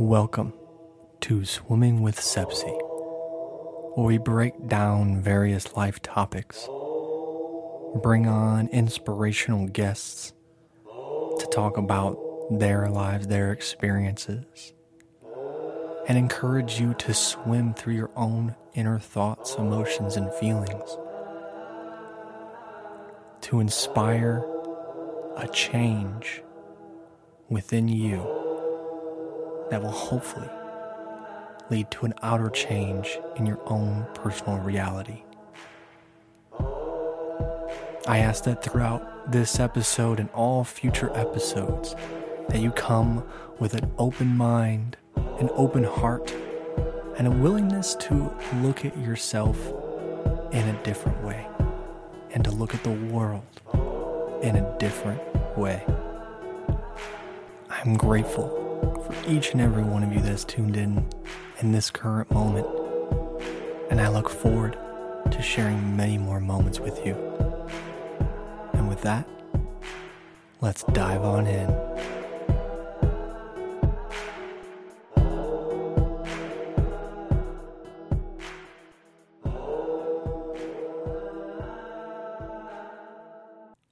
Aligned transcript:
Welcome 0.00 0.52
to 1.22 1.44
Swimming 1.44 2.02
with 2.02 2.20
Sepsey, 2.20 2.70
where 3.96 4.06
we 4.06 4.16
break 4.16 4.68
down 4.68 5.20
various 5.20 5.76
life 5.76 6.00
topics, 6.00 6.68
bring 8.00 8.28
on 8.28 8.68
inspirational 8.68 9.66
guests 9.66 10.34
to 10.86 11.48
talk 11.50 11.76
about 11.78 12.16
their 12.48 12.88
lives, 12.88 13.26
their 13.26 13.50
experiences, 13.50 14.72
and 16.06 16.16
encourage 16.16 16.78
you 16.78 16.94
to 16.94 17.12
swim 17.12 17.74
through 17.74 17.94
your 17.94 18.12
own 18.14 18.54
inner 18.74 19.00
thoughts, 19.00 19.56
emotions, 19.56 20.16
and 20.16 20.32
feelings 20.34 20.96
to 23.40 23.58
inspire 23.58 24.44
a 25.36 25.48
change 25.48 26.44
within 27.48 27.88
you 27.88 28.37
that 29.70 29.82
will 29.82 29.90
hopefully 29.90 30.48
lead 31.70 31.90
to 31.90 32.06
an 32.06 32.14
outer 32.22 32.48
change 32.50 33.18
in 33.36 33.46
your 33.46 33.60
own 33.66 34.06
personal 34.14 34.58
reality. 34.58 35.22
I 38.06 38.18
ask 38.18 38.44
that 38.44 38.62
throughout 38.62 39.30
this 39.30 39.60
episode 39.60 40.18
and 40.18 40.30
all 40.30 40.64
future 40.64 41.14
episodes 41.14 41.94
that 42.48 42.60
you 42.60 42.70
come 42.70 43.22
with 43.58 43.74
an 43.74 43.92
open 43.98 44.28
mind, 44.28 44.96
an 45.38 45.50
open 45.52 45.84
heart, 45.84 46.34
and 47.18 47.26
a 47.26 47.30
willingness 47.30 47.94
to 47.96 48.34
look 48.62 48.84
at 48.86 48.96
yourself 48.96 49.58
in 50.52 50.66
a 50.66 50.82
different 50.82 51.22
way 51.22 51.46
and 52.30 52.42
to 52.44 52.50
look 52.50 52.74
at 52.74 52.82
the 52.82 52.90
world 52.90 53.44
in 54.42 54.56
a 54.56 54.78
different 54.78 55.20
way. 55.58 55.84
I'm 57.68 57.94
grateful 57.96 58.57
for 58.80 59.14
each 59.26 59.52
and 59.52 59.60
every 59.60 59.82
one 59.82 60.02
of 60.02 60.12
you 60.12 60.20
that's 60.20 60.44
tuned 60.44 60.76
in 60.76 61.06
in 61.60 61.72
this 61.72 61.90
current 61.90 62.30
moment, 62.30 62.66
and 63.90 64.00
I 64.00 64.08
look 64.08 64.28
forward 64.28 64.78
to 65.30 65.42
sharing 65.42 65.96
many 65.96 66.18
more 66.18 66.40
moments 66.40 66.80
with 66.80 67.04
you. 67.04 67.14
And 68.72 68.88
with 68.88 69.02
that, 69.02 69.28
let's 70.60 70.82
dive 70.84 71.22
on 71.22 71.46
in. 71.46 71.68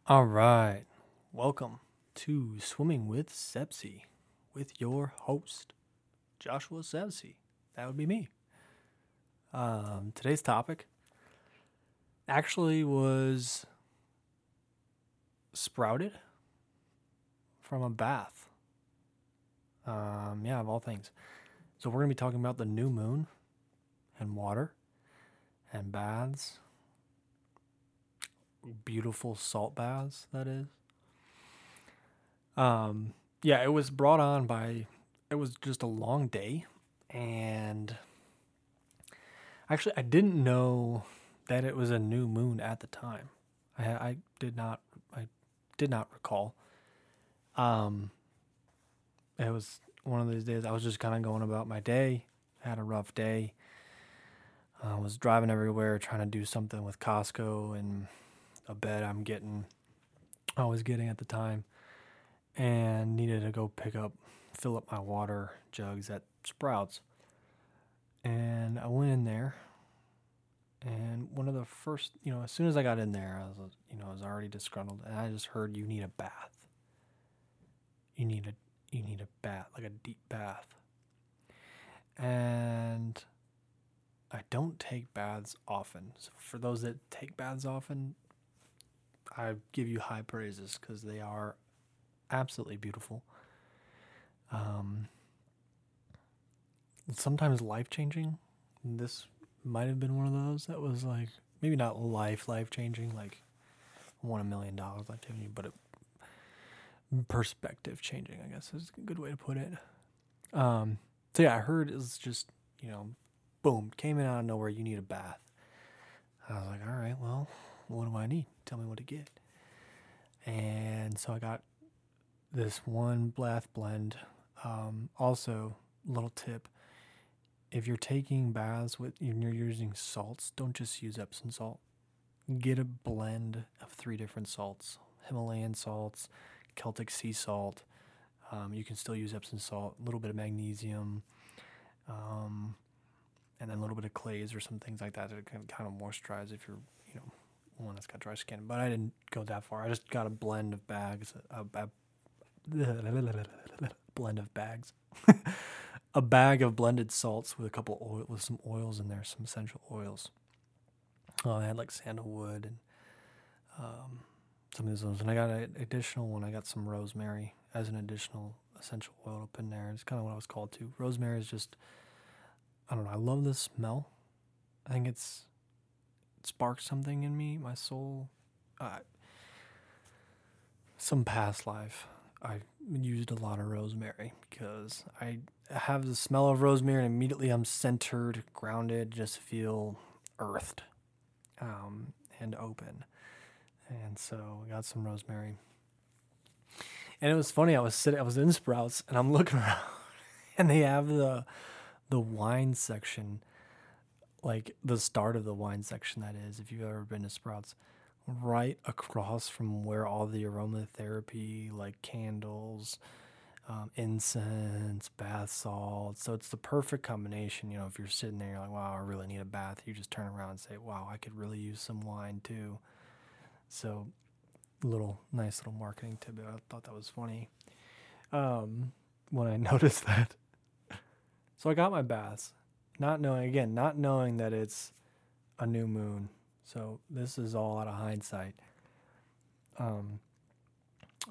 All 0.09 0.25
right, 0.25 0.84
welcome 1.33 1.81
to 2.15 2.61
Swimming 2.61 3.09
with 3.09 3.28
Sepsey 3.28 4.03
with 4.57 4.81
your 4.81 5.12
host, 5.21 5.75
Joshua 6.39 6.81
Sepsey. 6.81 7.35
That 7.77 7.87
would 7.87 7.97
be 7.97 8.07
me. 8.07 8.31
Um, 9.53 10.12
today's 10.15 10.41
topic 10.41 10.87
actually 12.27 12.83
was 12.83 13.67
sprouted 15.53 16.12
from 17.61 17.83
a 17.83 17.91
bath. 17.91 18.49
Um, 19.87 20.41
yeah, 20.43 20.59
of 20.59 20.69
all 20.71 20.81
things. 20.81 21.11
So 21.79 21.91
we're 21.91 22.01
going 22.01 22.09
to 22.09 22.15
be 22.15 22.19
talking 22.19 22.41
about 22.41 22.57
the 22.57 22.65
new 22.65 22.89
moon 22.89 23.27
and 24.19 24.34
water 24.34 24.73
and 25.71 25.93
baths. 25.93 26.59
Beautiful 28.87 29.34
salt 29.34 29.75
baths, 29.75 30.27
that 30.33 30.47
is. 30.49 30.67
Um, 32.57 33.12
yeah, 33.47 33.63
it 33.63 33.73
was 33.73 33.91
brought 33.91 34.19
on 34.19 34.49
by, 34.49 34.87
it 35.31 35.37
was 35.37 35.55
just 35.63 35.85
a 35.85 35.87
long 35.87 36.27
day. 36.27 36.67
And 37.11 37.95
actually, 39.71 39.93
I 39.97 40.03
didn't 40.03 40.43
know 40.43 41.05
that 41.47 41.65
it 41.65 41.77
was 41.77 41.93
a 41.93 41.99
new 42.01 42.27
moon 42.27 42.59
at 42.59 42.81
the 42.81 42.89
time. 42.89 43.29
I, 43.79 43.85
I 43.85 44.17
did 44.41 44.56
not, 44.56 44.81
I 45.17 45.29
did 45.79 45.91
not 45.91 46.09
recall. 46.12 46.56
Um, 47.56 48.11
it 49.39 49.53
was 49.53 49.79
one 50.03 50.21
of 50.21 50.27
those 50.27 50.43
days 50.43 50.65
I 50.65 50.73
was 50.73 50.83
just 50.83 50.99
kind 50.99 51.15
of 51.15 51.23
going 51.23 51.43
about 51.43 51.69
my 51.69 51.79
day. 51.79 52.25
I 52.65 52.71
Had 52.71 52.81
a 52.81 52.83
rough 52.83 53.15
day. 53.15 53.53
I 54.83 54.97
was 54.97 55.19
driving 55.19 55.51
everywhere 55.51 56.01
trying 56.01 56.19
to 56.19 56.27
do 56.27 56.45
something 56.45 56.83
with 56.83 56.99
Costco 56.99 57.79
and 57.79 58.09
a 58.69 58.75
bed 58.75 59.05
I'm 59.05 59.23
getting, 59.23 59.67
I 60.56 60.65
was 60.65 60.83
getting 60.83 61.06
at 61.06 61.19
the 61.19 61.25
time, 61.25 61.62
and 62.56 63.17
needed 63.17 63.43
to 63.43 63.50
go 63.50 63.69
pick 63.77 63.94
up, 63.94 64.12
fill 64.53 64.77
up 64.77 64.91
my 64.91 64.99
water 64.99 65.53
jugs 65.72 66.11
at 66.11 66.22
Sprouts. 66.44 67.00
And 68.25 68.78
I 68.78 68.87
went 68.89 69.12
in 69.12 69.25
there, 69.25 69.55
and 70.84 71.28
one 71.33 71.47
of 71.49 71.55
the 71.55 71.65
first, 71.65 72.12
you 72.22 72.33
know, 72.33 72.43
as 72.43 72.50
soon 72.50 72.67
as 72.67 72.77
I 72.77 72.83
got 72.83 72.99
in 72.99 73.12
there, 73.12 73.41
I 73.41 73.61
was, 73.61 73.72
you 73.93 73.99
know, 73.99 74.06
I 74.09 74.12
was 74.12 74.22
already 74.22 74.49
disgruntled, 74.49 75.00
and 75.06 75.15
I 75.15 75.28
just 75.28 75.47
heard 75.47 75.77
you 75.77 75.84
need 75.84 76.03
a 76.03 76.09
bath. 76.09 76.56
You 78.17 78.25
need 78.25 78.47
a 78.47 78.55
you 78.97 79.03
need 79.03 79.21
a 79.21 79.28
bath, 79.43 79.67
like 79.77 79.84
a 79.84 79.91
deep 79.91 80.19
bath. 80.28 80.67
And 82.19 83.23
I 84.33 84.41
don't 84.50 84.78
take 84.78 85.12
baths 85.12 85.56
often. 85.69 86.12
So 86.19 86.31
for 86.37 86.59
those 86.59 86.83
that 86.83 86.99
take 87.11 87.37
baths 87.37 87.65
often, 87.65 88.15
I 89.37 89.55
give 89.73 89.88
you 89.88 90.00
high 90.00 90.23
praises 90.23 90.78
because 90.81 91.03
they 91.03 91.21
are 91.21 91.56
absolutely 92.31 92.76
beautiful. 92.76 93.22
Um, 94.53 95.09
sometimes 97.12 97.60
life 97.60 97.91
changing. 97.91 98.38
This 98.84 99.26
might 99.64 99.88
have 99.88 99.98
been 99.98 100.16
one 100.16 100.26
of 100.26 100.32
those 100.32 100.66
that 100.66 100.81
was 100.81 101.04
like 101.04 101.28
maybe 101.60 101.76
not 101.76 102.00
life 102.00 102.48
life 102.48 102.70
changing, 102.70 103.14
like 103.14 103.42
won 104.22 104.41
a 104.41 104.44
million 104.44 104.76
dollars 104.76 105.09
life 105.09 105.20
changing, 105.26 105.50
but 105.54 105.72
perspective 107.28 108.00
changing. 108.00 108.38
I 108.44 108.53
guess 108.53 108.72
is 108.75 108.93
a 108.97 109.00
good 109.00 109.19
way 109.19 109.31
to 109.31 109.37
put 109.37 109.56
it. 109.56 109.72
Um, 110.53 110.98
so 111.34 111.43
yeah, 111.43 111.56
I 111.56 111.60
heard 111.60 111.91
it's 111.91 112.19
just 112.19 112.48
you 112.81 112.91
know, 112.91 113.08
boom, 113.62 113.93
came 113.97 114.19
in 114.19 114.26
out 114.26 114.41
of 114.41 114.44
nowhere. 114.44 114.69
You 114.69 114.82
need 114.82 114.98
a 114.98 115.03
bath. 115.03 115.41
I 116.48 116.54
was 116.54 116.66
like, 116.69 116.81
all 116.87 116.94
right, 116.94 117.16
well, 117.20 117.48
what 117.88 118.08
do 118.08 118.16
I 118.16 118.26
need? 118.26 118.47
Tell 118.64 118.78
me 118.78 118.84
what 118.87 118.98
to 118.98 119.04
get. 119.04 119.28
And 120.44 121.19
so 121.19 121.32
I 121.32 121.41
got 121.41 121.62
this 122.53 122.79
one 122.84 123.29
bath 123.37 123.69
blend. 123.75 124.17
Um, 124.65 125.11
also, 125.19 125.77
little 126.07 126.31
tip: 126.31 126.69
if 127.71 127.87
you're 127.87 127.97
taking 127.97 128.53
baths 128.53 128.99
with 128.99 129.15
and 129.21 129.43
you're 129.43 129.55
using 129.55 129.93
salts, 129.95 130.53
don't 130.56 130.75
just 130.75 131.03
use 131.03 131.19
Epsom 131.19 131.51
salt. 131.51 131.79
Get 132.59 132.79
a 132.79 132.85
blend 132.85 133.65
of 133.83 133.91
three 133.91 134.17
different 134.17 134.49
salts: 134.49 134.99
Himalayan 135.29 135.75
salts, 135.75 136.29
Celtic 136.75 137.11
sea 137.11 137.33
salt. 137.33 137.83
Um, 138.53 138.73
you 138.73 138.85
can 138.85 138.95
still 138.95 139.17
use 139.17 139.35
Epsom 139.35 139.59
salt, 139.59 139.97
a 140.01 140.05
little 140.05 140.21
bit 140.21 140.31
of 140.31 140.37
magnesium, 140.37 141.23
um, 142.09 142.77
and 143.59 143.71
then 143.71 143.79
a 143.79 143.81
little 143.81 143.97
bit 143.97 144.05
of 144.05 144.15
clays 144.15 144.55
or 144.55 144.61
some 144.61 144.79
things 144.79 145.01
like 145.01 145.15
that 145.15 145.31
to 145.31 145.43
kind 145.43 145.65
of 145.81 145.93
moisturize 145.95 146.53
if 146.53 146.69
you're, 146.69 146.79
you 147.09 147.15
know, 147.17 147.33
one 147.79 147.95
that's 147.95 148.06
got 148.06 148.21
dry 148.21 148.37
skin. 148.37 148.61
But 148.67 148.79
I 148.79 148.89
didn't 148.89 149.12
go 149.31 149.43
that 149.45 149.65
far. 149.65 149.83
I 149.83 149.89
just 149.89 150.09
got 150.11 150.27
a 150.27 150.31
blend 150.31 150.73
of 150.73 150.87
bags, 150.87 151.35
a, 151.51 151.65
a 151.75 151.89
blend 154.15 154.38
of 154.38 154.53
bags, 154.54 154.93
a 156.15 156.22
bag 156.22 156.62
of 156.62 156.75
blended 156.77 157.12
salts 157.12 157.59
with 157.59 157.66
a 157.66 157.71
couple 157.71 157.99
oil 158.03 158.25
with 158.28 158.43
some 158.43 158.59
oils 158.66 158.99
in 159.00 159.09
there, 159.09 159.25
some 159.25 159.44
essential 159.44 159.81
oils. 159.91 160.31
Oh, 161.44 161.53
I 161.53 161.66
had 161.66 161.76
like 161.76 161.91
sandalwood 161.91 162.65
and 162.65 162.76
um, 163.78 164.21
some 164.75 164.87
of 164.87 164.93
these 164.93 165.05
ones, 165.05 165.21
and 165.21 165.31
I 165.31 165.34
got 165.34 165.50
an 165.50 165.76
additional 165.78 166.28
one. 166.28 166.44
I 166.44 166.50
got 166.50 166.66
some 166.66 166.88
rosemary 166.88 167.55
as 167.75 167.88
an 167.88 167.97
additional 167.97 168.55
essential 168.78 169.15
oil 169.26 169.43
up 169.44 169.59
in 169.59 169.71
there. 169.71 169.91
It's 169.93 170.05
kind 170.05 170.19
of 170.19 170.25
what 170.25 170.32
I 170.32 170.37
was 170.37 170.46
called 170.46 170.73
to. 170.73 170.93
Rosemary 170.99 171.38
is 171.38 171.46
just, 171.46 171.76
I 172.91 172.94
don't 172.94 173.05
know. 173.05 173.11
I 173.11 173.17
love 173.17 173.44
the 173.44 173.55
smell. 173.55 174.08
I 174.87 174.93
think 174.93 175.06
it's 175.06 175.44
it 176.43 176.81
something 176.81 177.23
in 177.23 177.37
me, 177.37 177.58
my 177.58 177.75
soul. 177.75 178.29
Uh, 178.81 178.99
some 180.99 181.25
past 181.25 181.67
life 181.67 182.06
I 182.46 182.60
used 182.88 183.32
a 183.32 183.34
lot 183.34 183.58
of 183.58 183.66
rosemary 183.66 184.32
because 184.48 185.04
I 185.20 185.38
have 185.70 186.06
the 186.06 186.14
smell 186.14 186.48
of 186.48 186.62
rosemary 186.62 187.04
and 187.04 187.14
immediately 187.14 187.48
I'm 187.48 187.64
centered, 187.64 188.44
grounded, 188.54 189.10
just 189.10 189.38
feel 189.38 189.98
earthed 190.38 190.82
um, 191.60 192.12
and 192.38 192.54
open. 192.54 193.04
And 193.88 194.19
so 194.19 194.62
I 194.64 194.70
got 194.70 194.84
some 194.84 195.04
rosemary. 195.04 195.54
And 197.20 197.32
it 197.32 197.34
was 197.34 197.50
funny. 197.50 197.75
I 197.75 197.81
was 197.81 197.94
sitting, 197.94 198.20
I 198.20 198.22
was 198.22 198.37
in 198.37 198.52
Sprouts, 198.52 199.02
and 199.08 199.16
I'm 199.16 199.32
looking 199.32 199.58
around, 199.58 199.81
and 200.58 200.70
they 200.70 200.81
have 200.81 201.08
the 201.08 201.44
the 202.08 202.20
wine 202.20 202.75
section, 202.75 203.43
like 204.43 204.76
the 204.84 204.98
start 204.98 205.34
of 205.34 205.44
the 205.44 205.54
wine 205.54 205.82
section. 205.82 206.22
That 206.22 206.37
is, 206.37 206.60
if 206.60 206.70
you've 206.70 206.82
ever 206.82 207.04
been 207.04 207.22
to 207.22 207.31
Sprouts, 207.31 207.75
right 208.26 208.78
across 208.84 209.49
from 209.49 209.84
where 209.84 210.06
all 210.06 210.26
the 210.26 210.44
aromatherapy, 210.44 211.73
like 211.73 212.00
candles, 212.02 212.99
um, 213.69 213.90
incense, 213.96 215.08
bath 215.11 215.50
salts. 215.50 216.25
So 216.25 216.34
it's 216.34 216.49
the 216.49 216.56
perfect 216.56 217.02
combination. 217.02 217.70
You 217.70 217.78
know, 217.78 217.87
if 217.87 217.99
you're 217.99 218.08
sitting 218.08 218.38
there, 218.38 218.50
you're 218.50 218.61
like, 218.61 218.70
wow, 218.70 218.94
I 218.96 219.02
really 219.02 219.26
need 219.26 219.40
a 219.40 219.44
bath. 219.44 219.82
You 219.87 219.93
just 219.94 220.11
turn 220.11 220.26
around 220.26 220.50
and 220.50 220.61
say, 220.61 220.76
wow, 220.76 221.08
I 221.11 221.17
could 221.17 221.37
really 221.37 221.58
use 221.58 221.81
some 221.81 222.00
wine 222.00 222.40
too. 222.43 222.78
So, 223.69 224.06
little 224.82 225.20
nice 225.32 225.61
little 225.61 225.72
marketing 225.72 226.19
tidbit. 226.20 226.44
I 226.46 226.58
thought 226.69 226.84
that 226.84 226.94
was 226.94 227.08
funny 227.08 227.49
um, 228.32 228.93
when 229.31 229.49
I 229.49 229.56
noticed 229.72 230.05
that. 230.06 230.34
So 231.58 231.70
I 231.70 231.75
got 231.75 231.90
my 231.90 232.02
baths, 232.02 232.52
not 232.99 233.20
knowing 233.20 233.44
again, 233.44 233.75
not 233.75 233.96
knowing 233.96 234.37
that 234.37 234.52
it's 234.52 234.93
a 235.58 235.67
new 235.67 235.87
moon. 235.87 236.29
So 236.67 236.99
this 237.09 237.39
is 237.39 237.55
all 237.55 237.79
out 237.79 237.87
of 237.87 237.95
hindsight. 237.95 238.55
Um, 239.79 240.19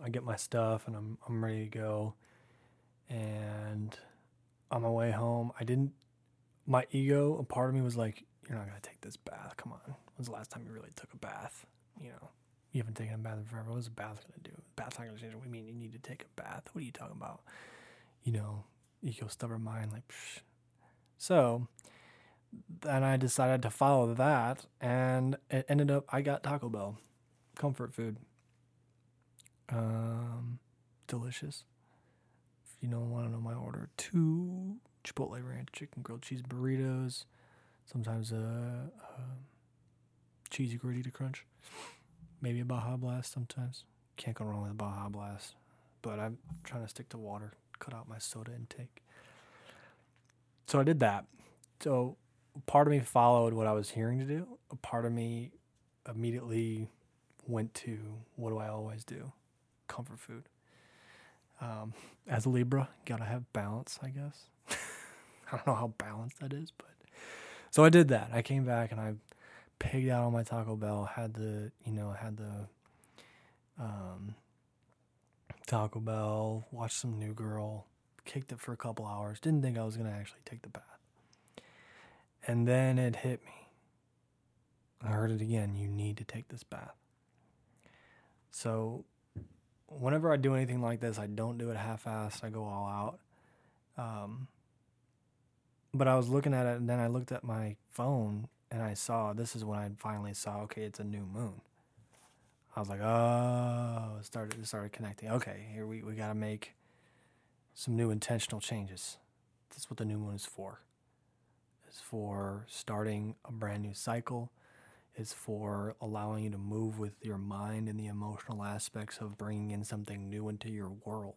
I 0.01 0.09
get 0.09 0.23
my 0.23 0.37
stuff 0.37 0.87
and 0.87 0.95
I'm 0.95 1.17
I'm 1.27 1.43
ready 1.43 1.65
to 1.65 1.69
go. 1.69 2.13
And 3.09 3.95
on 4.71 4.81
my 4.81 4.89
way 4.89 5.11
home, 5.11 5.51
I 5.59 5.65
didn't. 5.65 5.91
My 6.65 6.85
ego, 6.91 7.37
a 7.37 7.43
part 7.43 7.69
of 7.69 7.75
me 7.75 7.81
was 7.81 7.97
like, 7.97 8.23
"You're 8.47 8.57
not 8.57 8.67
gonna 8.67 8.79
take 8.81 9.01
this 9.01 9.17
bath. 9.17 9.55
Come 9.57 9.73
on. 9.73 9.95
When's 10.15 10.27
the 10.27 10.33
last 10.33 10.51
time 10.51 10.63
you 10.65 10.71
really 10.71 10.91
took 10.95 11.13
a 11.13 11.17
bath? 11.17 11.65
You 12.01 12.09
know, 12.09 12.29
you 12.71 12.79
haven't 12.79 12.95
taken 12.95 13.15
a 13.15 13.17
bath 13.17 13.37
in 13.37 13.43
forever. 13.43 13.73
What's 13.73 13.87
a 13.87 13.91
bath 13.91 14.23
gonna 14.27 14.41
do? 14.41 14.61
Bath's 14.77 14.97
not 14.97 15.07
gonna 15.07 15.19
change. 15.19 15.35
What 15.35 15.47
mean 15.47 15.67
you 15.67 15.73
need 15.73 15.91
to 15.91 15.99
take 15.99 16.23
a 16.23 16.41
bath? 16.41 16.69
What 16.71 16.81
are 16.81 16.85
you 16.85 16.91
talking 16.93 17.17
about? 17.17 17.41
You 18.23 18.31
know, 18.31 18.63
ego, 19.03 19.27
stubborn 19.27 19.63
mind, 19.63 19.91
like." 19.91 20.07
Psh. 20.07 20.39
So 21.17 21.67
then 22.81 23.03
I 23.03 23.17
decided 23.17 23.61
to 23.63 23.69
follow 23.69 24.13
that, 24.13 24.65
and 24.81 25.37
it 25.49 25.65
ended 25.67 25.91
up 25.91 26.05
I 26.09 26.21
got 26.21 26.43
Taco 26.43 26.69
Bell, 26.69 26.97
comfort 27.57 27.93
food. 27.93 28.17
Um, 29.69 30.59
delicious. 31.07 31.63
If 32.63 32.83
you 32.83 32.89
don't 32.89 33.09
want 33.09 33.25
to 33.25 33.31
know 33.31 33.39
my 33.39 33.53
order, 33.53 33.89
two 33.97 34.75
Chipotle 35.03 35.41
ranch 35.43 35.69
chicken 35.71 36.01
grilled 36.01 36.21
cheese 36.21 36.41
burritos, 36.41 37.25
sometimes 37.91 38.31
a, 38.31 38.35
a 38.35 39.21
cheesy 40.49 40.77
gordita 40.77 41.11
crunch, 41.11 41.45
maybe 42.41 42.59
a 42.59 42.65
Baja 42.65 42.97
Blast. 42.97 43.31
Sometimes 43.31 43.85
can't 44.17 44.35
go 44.35 44.45
wrong 44.45 44.63
with 44.63 44.71
a 44.71 44.75
Baja 44.75 45.09
Blast, 45.09 45.55
but 46.01 46.19
I'm 46.19 46.37
trying 46.63 46.83
to 46.83 46.89
stick 46.89 47.09
to 47.09 47.17
water, 47.17 47.53
cut 47.79 47.93
out 47.93 48.07
my 48.07 48.19
soda 48.19 48.51
intake. 48.53 49.01
So 50.67 50.79
I 50.79 50.83
did 50.83 50.99
that. 50.99 51.25
So 51.79 52.17
part 52.65 52.87
of 52.87 52.91
me 52.91 52.99
followed 52.99 53.53
what 53.53 53.67
I 53.67 53.73
was 53.73 53.89
hearing 53.91 54.19
to 54.19 54.25
do. 54.25 54.47
A 54.71 54.75
part 54.75 55.05
of 55.05 55.11
me 55.11 55.51
immediately 56.09 56.87
went 57.47 57.73
to 57.73 57.97
what 58.35 58.49
do 58.49 58.57
I 58.57 58.67
always 58.69 59.03
do? 59.03 59.31
Comfort 59.87 60.19
food. 60.19 60.43
Um, 61.61 61.93
as 62.27 62.45
a 62.45 62.49
Libra, 62.49 62.89
gotta 63.05 63.23
have 63.23 63.51
balance, 63.53 63.99
I 64.01 64.09
guess. 64.09 64.49
I 65.51 65.57
don't 65.57 65.67
know 65.67 65.75
how 65.75 65.93
balanced 65.97 66.39
that 66.39 66.53
is, 66.53 66.71
but 66.71 66.87
so 67.71 67.83
I 67.83 67.89
did 67.89 68.09
that. 68.09 68.29
I 68.33 68.41
came 68.41 68.65
back 68.65 68.91
and 68.91 68.99
I 68.99 69.13
pigged 69.79 70.09
out 70.09 70.23
on 70.23 70.33
my 70.33 70.43
Taco 70.43 70.75
Bell. 70.75 71.09
Had 71.13 71.33
the 71.33 71.71
you 71.85 71.93
know 71.93 72.11
had 72.11 72.37
the 72.37 72.67
um, 73.79 74.35
Taco 75.67 75.99
Bell. 75.99 76.67
Watched 76.71 76.97
some 76.97 77.19
New 77.19 77.33
Girl. 77.33 77.85
Kicked 78.25 78.51
it 78.51 78.59
for 78.59 78.73
a 78.73 78.77
couple 78.77 79.05
hours. 79.05 79.39
Didn't 79.39 79.61
think 79.61 79.77
I 79.77 79.83
was 79.83 79.97
gonna 79.97 80.11
actually 80.11 80.41
take 80.45 80.61
the 80.61 80.69
bath. 80.69 80.94
And 82.47 82.67
then 82.67 82.99
it 82.99 83.17
hit 83.17 83.43
me. 83.43 83.67
I 85.03 85.07
heard 85.07 85.31
it 85.31 85.41
again. 85.41 85.75
You 85.75 85.87
need 85.87 86.17
to 86.17 86.23
take 86.23 86.47
this 86.49 86.63
bath. 86.63 86.95
So, 88.51 89.05
whenever 89.87 90.31
I 90.31 90.37
do 90.37 90.55
anything 90.55 90.81
like 90.81 90.99
this, 90.99 91.19
I 91.19 91.27
don't 91.27 91.57
do 91.57 91.69
it 91.71 91.77
half 91.77 92.05
assed. 92.05 92.43
I 92.43 92.49
go 92.49 92.63
all 92.63 92.87
out. 92.87 93.19
Um, 93.97 94.47
but 95.93 96.07
I 96.07 96.15
was 96.15 96.29
looking 96.29 96.53
at 96.53 96.65
it, 96.65 96.77
and 96.77 96.89
then 96.89 96.99
I 96.99 97.07
looked 97.07 97.31
at 97.31 97.43
my 97.43 97.75
phone, 97.91 98.47
and 98.69 98.81
I 98.81 98.93
saw 98.93 99.33
this 99.33 99.55
is 99.55 99.63
when 99.65 99.79
I 99.79 99.89
finally 99.97 100.33
saw 100.33 100.61
okay, 100.61 100.83
it's 100.83 100.99
a 100.99 101.03
new 101.03 101.25
moon. 101.25 101.61
I 102.75 102.79
was 102.79 102.89
like, 102.89 103.01
oh, 103.01 104.17
it 104.19 104.25
started 104.25 104.59
it 104.59 104.67
started 104.67 104.91
connecting. 104.91 105.29
Okay, 105.31 105.67
here 105.73 105.85
we, 105.85 106.03
we 106.03 106.13
got 106.13 106.27
to 106.27 106.35
make 106.35 106.73
some 107.73 107.95
new 107.95 108.11
intentional 108.11 108.59
changes. 108.59 109.17
That's 109.69 109.89
what 109.89 109.97
the 109.97 110.05
new 110.05 110.17
moon 110.17 110.35
is 110.35 110.45
for 110.45 110.79
is 111.95 112.01
for 112.01 112.65
starting 112.67 113.35
a 113.45 113.51
brand 113.51 113.83
new 113.83 113.93
cycle, 113.93 114.51
is 115.15 115.31
for 115.31 115.95
allowing 116.01 116.43
you 116.43 116.49
to 116.49 116.57
move 116.57 116.99
with 116.99 117.13
your 117.21 117.37
mind 117.37 117.87
and 117.87 117.97
the 117.99 118.07
emotional 118.07 118.63
aspects 118.63 119.19
of 119.19 119.37
bringing 119.37 119.71
in 119.71 119.83
something 119.83 120.29
new 120.29 120.49
into 120.49 120.69
your 120.69 120.91
world. 121.05 121.35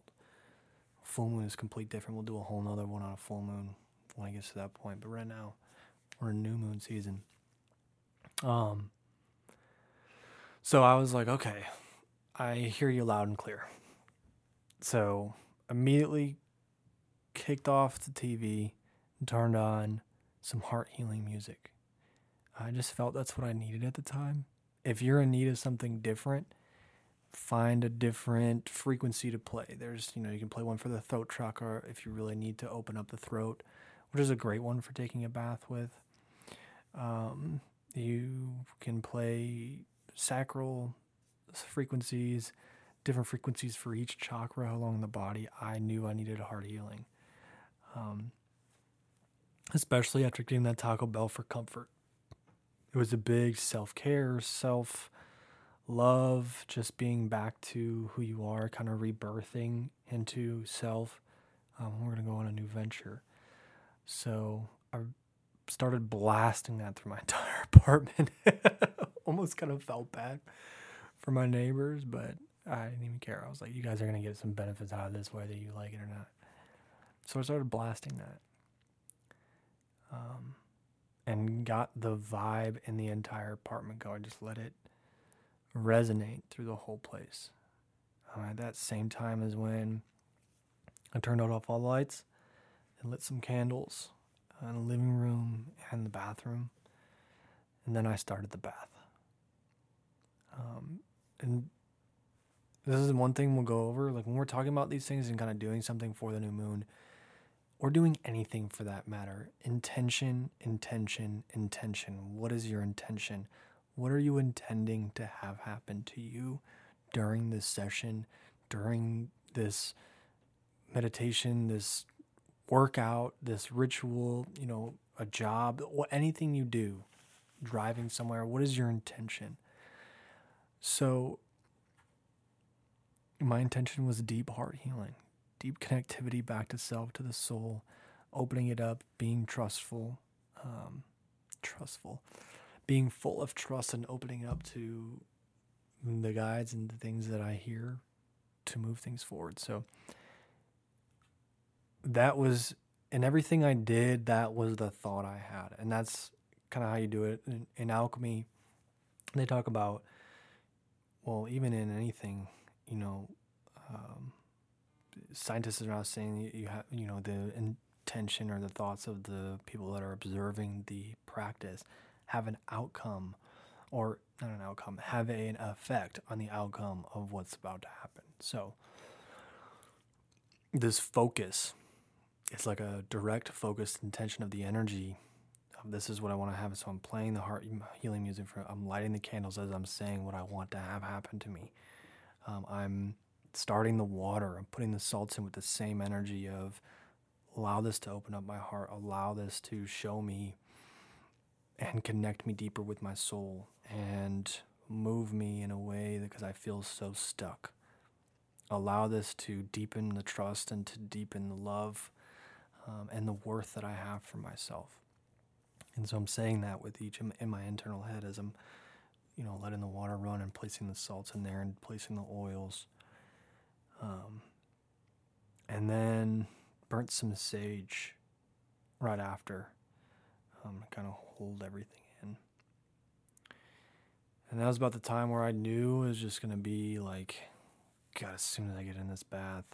Full 1.03 1.29
moon 1.29 1.45
is 1.45 1.55
complete 1.55 1.89
different. 1.89 2.15
We'll 2.15 2.25
do 2.25 2.37
a 2.37 2.41
whole 2.43 2.61
nother 2.61 2.85
one 2.85 3.01
on 3.01 3.13
a 3.13 3.17
full 3.17 3.41
moon 3.41 3.69
when 4.15 4.29
it 4.29 4.33
gets 4.33 4.49
to 4.49 4.55
that 4.55 4.73
point. 4.73 4.99
But 5.01 5.09
right 5.09 5.27
now, 5.27 5.53
we're 6.19 6.31
in 6.31 6.41
new 6.41 6.57
moon 6.57 6.81
season. 6.81 7.21
Um. 8.43 8.89
So 10.61 10.83
I 10.83 10.95
was 10.95 11.13
like, 11.13 11.27
okay, 11.27 11.63
I 12.35 12.55
hear 12.55 12.89
you 12.89 13.05
loud 13.05 13.29
and 13.29 13.37
clear. 13.37 13.69
So 14.81 15.33
immediately 15.69 16.35
kicked 17.33 17.69
off 17.69 17.97
the 17.99 18.11
TV, 18.11 18.73
turned 19.25 19.55
on 19.55 20.01
some 20.41 20.61
heart 20.61 20.89
healing 20.91 21.23
music. 21.23 21.71
I 22.59 22.71
just 22.71 22.93
felt 22.93 23.13
that's 23.13 23.37
what 23.37 23.47
I 23.47 23.53
needed 23.53 23.83
at 23.83 23.93
the 23.93 24.01
time. 24.01 24.45
If 24.83 25.01
you're 25.01 25.21
in 25.21 25.31
need 25.31 25.47
of 25.47 25.57
something 25.57 25.99
different, 25.99 26.47
find 27.31 27.83
a 27.83 27.89
different 27.89 28.67
frequency 28.69 29.31
to 29.31 29.39
play. 29.39 29.75
There's, 29.77 30.11
you 30.15 30.21
know, 30.21 30.31
you 30.31 30.39
can 30.39 30.49
play 30.49 30.63
one 30.63 30.77
for 30.77 30.89
the 30.89 31.01
throat 31.01 31.31
chakra 31.35 31.83
if 31.89 32.05
you 32.05 32.11
really 32.11 32.35
need 32.35 32.57
to 32.59 32.69
open 32.69 32.97
up 32.97 33.11
the 33.11 33.17
throat, 33.17 33.63
which 34.11 34.21
is 34.21 34.29
a 34.29 34.35
great 34.35 34.61
one 34.63 34.81
for 34.81 34.93
taking 34.93 35.23
a 35.23 35.29
bath 35.29 35.65
with. 35.69 35.99
Um, 36.95 37.61
you 37.93 38.49
can 38.79 39.01
play 39.01 39.79
sacral 40.15 40.95
frequencies, 41.53 42.51
different 43.03 43.27
frequencies 43.27 43.75
for 43.75 43.93
each 43.93 44.17
chakra 44.17 44.73
along 44.73 45.01
the 45.01 45.07
body. 45.07 45.47
I 45.61 45.79
knew 45.79 46.07
I 46.07 46.13
needed 46.13 46.39
heart 46.39 46.65
healing. 46.65 47.05
Um, 47.95 48.31
especially 49.73 50.25
after 50.25 50.43
getting 50.43 50.63
that 50.63 50.77
Taco 50.77 51.05
Bell 51.05 51.29
for 51.29 51.43
comfort. 51.43 51.87
It 52.93 52.97
was 52.97 53.13
a 53.13 53.17
big 53.17 53.57
self 53.57 53.93
care, 53.93 54.39
self 54.39 55.11
love, 55.87 56.65
just 56.67 56.97
being 56.97 57.27
back 57.27 57.59
to 57.61 58.11
who 58.13 58.21
you 58.21 58.45
are, 58.45 58.69
kind 58.69 58.89
of 58.89 58.99
rebirthing 58.99 59.89
into 60.09 60.65
self. 60.65 61.21
Um, 61.79 61.99
we're 62.01 62.13
going 62.13 62.23
to 62.23 62.29
go 62.29 62.35
on 62.35 62.47
a 62.47 62.51
new 62.51 62.67
venture. 62.67 63.21
So 64.05 64.69
I 64.91 64.97
started 65.67 66.09
blasting 66.09 66.77
that 66.79 66.95
through 66.95 67.11
my 67.11 67.19
entire 67.21 67.63
apartment. 67.71 68.31
Almost 69.25 69.57
kind 69.57 69.71
of 69.71 69.83
felt 69.83 70.11
bad 70.11 70.39
for 71.19 71.31
my 71.31 71.45
neighbors, 71.45 72.03
but 72.03 72.35
I 72.69 72.85
didn't 72.85 73.03
even 73.03 73.19
care. 73.19 73.43
I 73.45 73.49
was 73.49 73.61
like, 73.61 73.75
you 73.75 73.83
guys 73.83 74.01
are 74.01 74.07
going 74.07 74.21
to 74.21 74.27
get 74.27 74.37
some 74.37 74.51
benefits 74.51 74.91
out 74.91 75.07
of 75.07 75.13
this, 75.13 75.31
whether 75.33 75.53
you 75.53 75.71
like 75.75 75.93
it 75.93 75.97
or 75.97 76.07
not. 76.07 76.27
So 77.25 77.39
I 77.39 77.43
started 77.43 77.69
blasting 77.69 78.17
that 78.17 78.39
um, 80.11 80.55
and 81.25 81.65
got 81.65 81.91
the 81.95 82.15
vibe 82.15 82.77
in 82.85 82.97
the 82.97 83.07
entire 83.07 83.53
apartment 83.53 83.99
going. 83.99 84.23
Just 84.23 84.41
let 84.41 84.57
it 84.57 84.73
resonate 85.75 86.41
through 86.49 86.65
the 86.65 86.75
whole 86.75 86.97
place. 86.97 87.49
Uh, 88.35 88.49
at 88.49 88.57
that 88.57 88.75
same 88.75 89.09
time 89.09 89.41
as 89.43 89.55
when 89.55 90.01
I 91.13 91.19
turned 91.19 91.41
out 91.41 91.49
off 91.49 91.63
all 91.67 91.79
the 91.79 91.87
lights 91.87 92.23
and 93.01 93.11
lit 93.11 93.21
some 93.21 93.39
candles 93.39 94.09
in 94.61 94.73
the 94.73 94.79
living 94.79 95.17
room 95.17 95.67
and 95.91 96.05
the 96.05 96.09
bathroom, 96.09 96.69
and 97.85 97.95
then 97.95 98.05
I 98.05 98.15
started 98.15 98.51
the 98.51 98.57
bath. 98.57 98.89
Um, 100.53 100.99
and 101.39 101.69
this 102.85 102.99
is 102.99 103.13
one 103.13 103.33
thing 103.33 103.55
we'll 103.55 103.63
go 103.63 103.87
over. 103.87 104.11
Like 104.11 104.25
when 104.25 104.35
we're 104.35 104.45
talking 104.45 104.69
about 104.69 104.89
these 104.89 105.05
things 105.05 105.29
and 105.29 105.39
kind 105.39 105.51
of 105.51 105.59
doing 105.59 105.81
something 105.81 106.13
for 106.13 106.33
the 106.33 106.39
new 106.39 106.51
moon, 106.51 106.85
or 107.79 107.89
doing 107.89 108.17
anything 108.25 108.67
for 108.69 108.83
that 108.83 109.07
matter. 109.07 109.49
Intention, 109.61 110.49
intention, 110.59 111.43
intention. 111.53 112.35
What 112.35 112.51
is 112.51 112.69
your 112.69 112.81
intention? 112.81 113.47
What 113.95 114.11
are 114.11 114.19
you 114.19 114.37
intending 114.37 115.11
to 115.15 115.25
have 115.25 115.59
happen 115.61 116.03
to 116.03 116.21
you 116.21 116.59
during 117.13 117.49
this 117.49 117.65
session, 117.65 118.25
during 118.69 119.29
this 119.53 119.93
meditation, 120.93 121.67
this 121.67 122.05
workout, 122.69 123.33
this 123.41 123.71
ritual, 123.71 124.45
you 124.59 124.65
know, 124.67 124.93
a 125.17 125.25
job, 125.25 125.81
anything 126.11 126.53
you 126.53 126.63
do, 126.63 127.03
driving 127.63 128.09
somewhere? 128.09 128.45
What 128.45 128.61
is 128.61 128.77
your 128.77 128.89
intention? 128.89 129.57
So, 130.81 131.39
my 133.39 133.59
intention 133.59 134.05
was 134.05 134.21
deep 134.21 134.49
heart 134.49 134.79
healing, 134.81 135.15
deep 135.59 135.79
connectivity 135.79 136.45
back 136.45 136.69
to 136.69 136.77
self, 136.77 137.11
to 137.13 137.23
the 137.23 137.33
soul, 137.33 137.83
opening 138.33 138.67
it 138.67 138.79
up, 138.79 139.03
being 139.17 139.45
trustful, 139.45 140.19
um, 140.63 141.03
trustful, 141.61 142.21
being 142.87 143.09
full 143.09 143.41
of 143.41 143.53
trust 143.53 143.93
and 143.93 144.05
opening 144.09 144.45
up 144.45 144.63
to 144.63 145.21
the 146.03 146.31
guides 146.33 146.73
and 146.73 146.89
the 146.89 146.95
things 146.95 147.27
that 147.27 147.41
I 147.41 147.53
hear 147.53 147.99
to 148.65 148.79
move 148.79 148.99
things 148.99 149.23
forward. 149.23 149.59
So 149.59 149.83
that 152.03 152.37
was 152.37 152.75
in 153.11 153.23
everything 153.23 153.63
I 153.63 153.73
did, 153.73 154.27
that 154.27 154.53
was 154.53 154.77
the 154.77 154.89
thought 154.89 155.25
I 155.25 155.37
had. 155.37 155.69
And 155.77 155.91
that's 155.91 156.31
kind 156.69 156.83
of 156.83 156.91
how 156.91 156.97
you 156.97 157.07
do 157.07 157.23
it. 157.25 157.41
In, 157.47 157.67
in 157.75 157.91
alchemy, 157.91 158.45
they 159.33 159.45
talk 159.45 159.67
about, 159.67 160.03
well, 161.23 161.47
even 161.49 161.73
in 161.73 161.95
anything, 161.95 162.47
you 162.87 162.97
know, 162.97 163.29
um, 163.93 164.31
scientists 165.33 165.81
are 165.81 165.87
now 165.87 166.03
saying 166.03 166.51
you 166.53 166.67
have, 166.67 166.85
you 166.91 167.05
know, 167.05 167.19
the 167.21 167.51
intention 167.55 168.51
or 168.51 168.59
the 168.59 168.69
thoughts 168.69 169.07
of 169.07 169.23
the 169.23 169.59
people 169.65 169.91
that 169.93 170.03
are 170.03 170.13
observing 170.13 170.83
the 170.87 171.13
practice 171.25 171.83
have 172.27 172.47
an 172.47 172.57
outcome 172.71 173.35
or 173.91 174.19
not 174.41 174.51
an 174.51 174.61
outcome, 174.61 174.99
have 175.01 175.29
an 175.29 175.57
effect 175.59 176.19
on 176.29 176.37
the 176.37 176.49
outcome 176.49 177.05
of 177.13 177.31
what's 177.31 177.55
about 177.55 177.81
to 177.81 177.87
happen. 178.01 178.23
So, 178.39 178.73
this 180.73 180.99
focus 180.99 181.73
it's 182.51 182.65
like 182.65 182.79
a 182.79 183.03
direct 183.09 183.49
focused 183.49 184.01
intention 184.01 184.43
of 184.43 184.51
the 184.51 184.63
energy 184.63 185.17
this 185.85 186.09
is 186.09 186.21
what 186.21 186.31
I 186.31 186.35
want 186.35 186.51
to 186.51 186.57
have. 186.57 186.77
So 186.77 186.87
I'm 186.89 186.99
playing 186.99 187.33
the 187.33 187.41
heart 187.41 187.65
healing 188.01 188.23
music 188.23 188.47
for 188.47 188.65
I'm 188.69 188.87
lighting 188.87 189.13
the 189.13 189.19
candles 189.19 189.57
as 189.57 189.71
I'm 189.71 189.85
saying 189.85 190.25
what 190.25 190.35
I 190.35 190.43
want 190.43 190.71
to 190.71 190.77
have 190.77 191.03
happen 191.03 191.39
to 191.39 191.49
me. 191.49 191.71
Um, 192.47 192.65
I'm 192.69 193.15
starting 193.53 193.97
the 193.97 194.03
water. 194.03 194.55
I'm 194.57 194.65
putting 194.65 194.91
the 194.91 194.99
salts 194.99 195.37
in 195.37 195.43
with 195.43 195.53
the 195.53 195.61
same 195.61 196.01
energy 196.01 196.47
of 196.47 196.81
allow 197.55 197.81
this 197.81 197.99
to 197.99 198.11
open 198.11 198.33
up 198.33 198.45
my 198.45 198.57
heart, 198.57 198.89
allow 198.91 199.33
this 199.33 199.59
to 199.61 199.85
show 199.85 200.21
me 200.21 200.55
and 201.77 202.03
connect 202.03 202.45
me 202.45 202.53
deeper 202.53 202.81
with 202.81 203.01
my 203.01 203.13
soul 203.13 203.67
and 203.89 204.59
move 204.87 205.31
me 205.33 205.61
in 205.61 205.71
a 205.71 205.79
way 205.79 206.19
because 206.21 206.43
I 206.43 206.51
feel 206.51 206.81
so 206.81 207.13
stuck. 207.13 207.71
Allow 208.71 209.07
this 209.07 209.33
to 209.35 209.63
deepen 209.71 210.15
the 210.15 210.23
trust 210.23 210.71
and 210.71 210.85
to 210.85 210.99
deepen 210.99 211.49
the 211.49 211.55
love 211.55 212.11
um, 212.87 213.09
and 213.11 213.27
the 213.27 213.33
worth 213.33 213.73
that 213.73 213.83
I 213.83 213.93
have 213.93 214.23
for 214.23 214.37
myself. 214.37 214.97
And 215.95 216.07
so 216.07 216.17
I'm 216.17 216.27
saying 216.27 216.61
that 216.61 216.81
with 216.81 217.01
each 217.01 217.19
in, 217.19 217.33
in 217.39 217.49
my 217.49 217.63
internal 217.63 218.03
head 218.03 218.23
as 218.23 218.37
I'm, 218.37 218.53
you 219.37 219.43
know, 219.43 219.59
letting 219.61 219.81
the 219.81 219.87
water 219.87 220.17
run 220.17 220.41
and 220.41 220.53
placing 220.53 220.87
the 220.87 220.95
salts 220.95 221.33
in 221.33 221.43
there 221.43 221.61
and 221.61 221.79
placing 221.81 222.15
the 222.15 222.25
oils. 222.31 222.85
Um, 224.01 224.41
and 225.67 225.89
then 225.89 226.47
burnt 226.87 227.11
some 227.11 227.35
sage 227.35 228.15
right 228.99 229.19
after 229.19 229.67
um, 230.65 230.83
kind 230.91 231.07
of 231.07 231.13
hold 231.13 231.63
everything 231.65 231.99
in. 232.23 232.37
And 234.51 234.59
that 234.59 234.67
was 234.67 234.77
about 234.77 234.93
the 234.93 234.99
time 234.99 235.29
where 235.29 235.43
I 235.43 235.51
knew 235.51 236.03
it 236.03 236.07
was 236.07 236.17
just 236.17 236.41
going 236.41 236.51
to 236.51 236.57
be 236.57 236.99
like, 236.99 237.35
God, 238.19 238.33
as 238.35 238.41
soon 238.41 238.71
as 238.71 238.77
I 238.77 238.83
get 238.83 238.95
in 238.95 239.07
this 239.07 239.23
bath, 239.23 239.65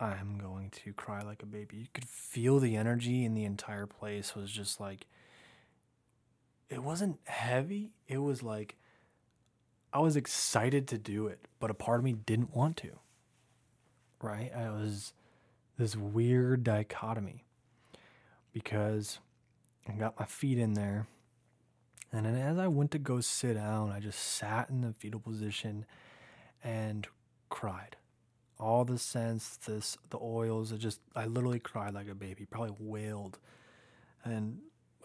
I'm 0.00 0.38
going 0.38 0.70
to 0.84 0.92
cry 0.92 1.22
like 1.22 1.42
a 1.42 1.46
baby. 1.46 1.78
You 1.78 1.86
could 1.92 2.04
feel 2.04 2.60
the 2.60 2.76
energy 2.76 3.24
in 3.24 3.34
the 3.34 3.44
entire 3.44 3.86
place 3.86 4.36
was 4.36 4.50
just 4.50 4.80
like 4.80 5.06
it 6.68 6.82
wasn't 6.82 7.18
heavy. 7.24 7.90
It 8.06 8.18
was 8.18 8.42
like 8.42 8.76
I 9.92 9.98
was 9.98 10.16
excited 10.16 10.86
to 10.88 10.98
do 10.98 11.26
it, 11.26 11.46
but 11.58 11.70
a 11.70 11.74
part 11.74 11.98
of 11.98 12.04
me 12.04 12.12
didn't 12.12 12.54
want 12.54 12.76
to. 12.78 12.90
Right? 14.22 14.50
I 14.54 14.70
was 14.70 15.12
this 15.76 15.96
weird 15.96 16.64
dichotomy 16.64 17.44
because 18.52 19.18
I 19.88 19.92
got 19.92 20.18
my 20.18 20.26
feet 20.26 20.58
in 20.58 20.74
there. 20.74 21.06
And 22.12 22.24
then 22.24 22.34
as 22.34 22.58
I 22.58 22.68
went 22.68 22.90
to 22.92 22.98
go 22.98 23.20
sit 23.20 23.54
down, 23.54 23.90
I 23.90 24.00
just 24.00 24.18
sat 24.18 24.70
in 24.70 24.80
the 24.80 24.94
fetal 24.94 25.20
position 25.20 25.84
and 26.64 27.06
cried 27.48 27.96
all 28.58 28.84
the 28.84 28.98
scents, 28.98 29.56
this 29.56 29.96
the 30.10 30.18
oils. 30.20 30.72
It 30.72 30.78
just 30.78 31.00
I 31.14 31.26
literally 31.26 31.60
cried 31.60 31.94
like 31.94 32.08
a 32.08 32.14
baby, 32.14 32.44
probably 32.44 32.74
wailed. 32.78 33.38
And 34.24 34.58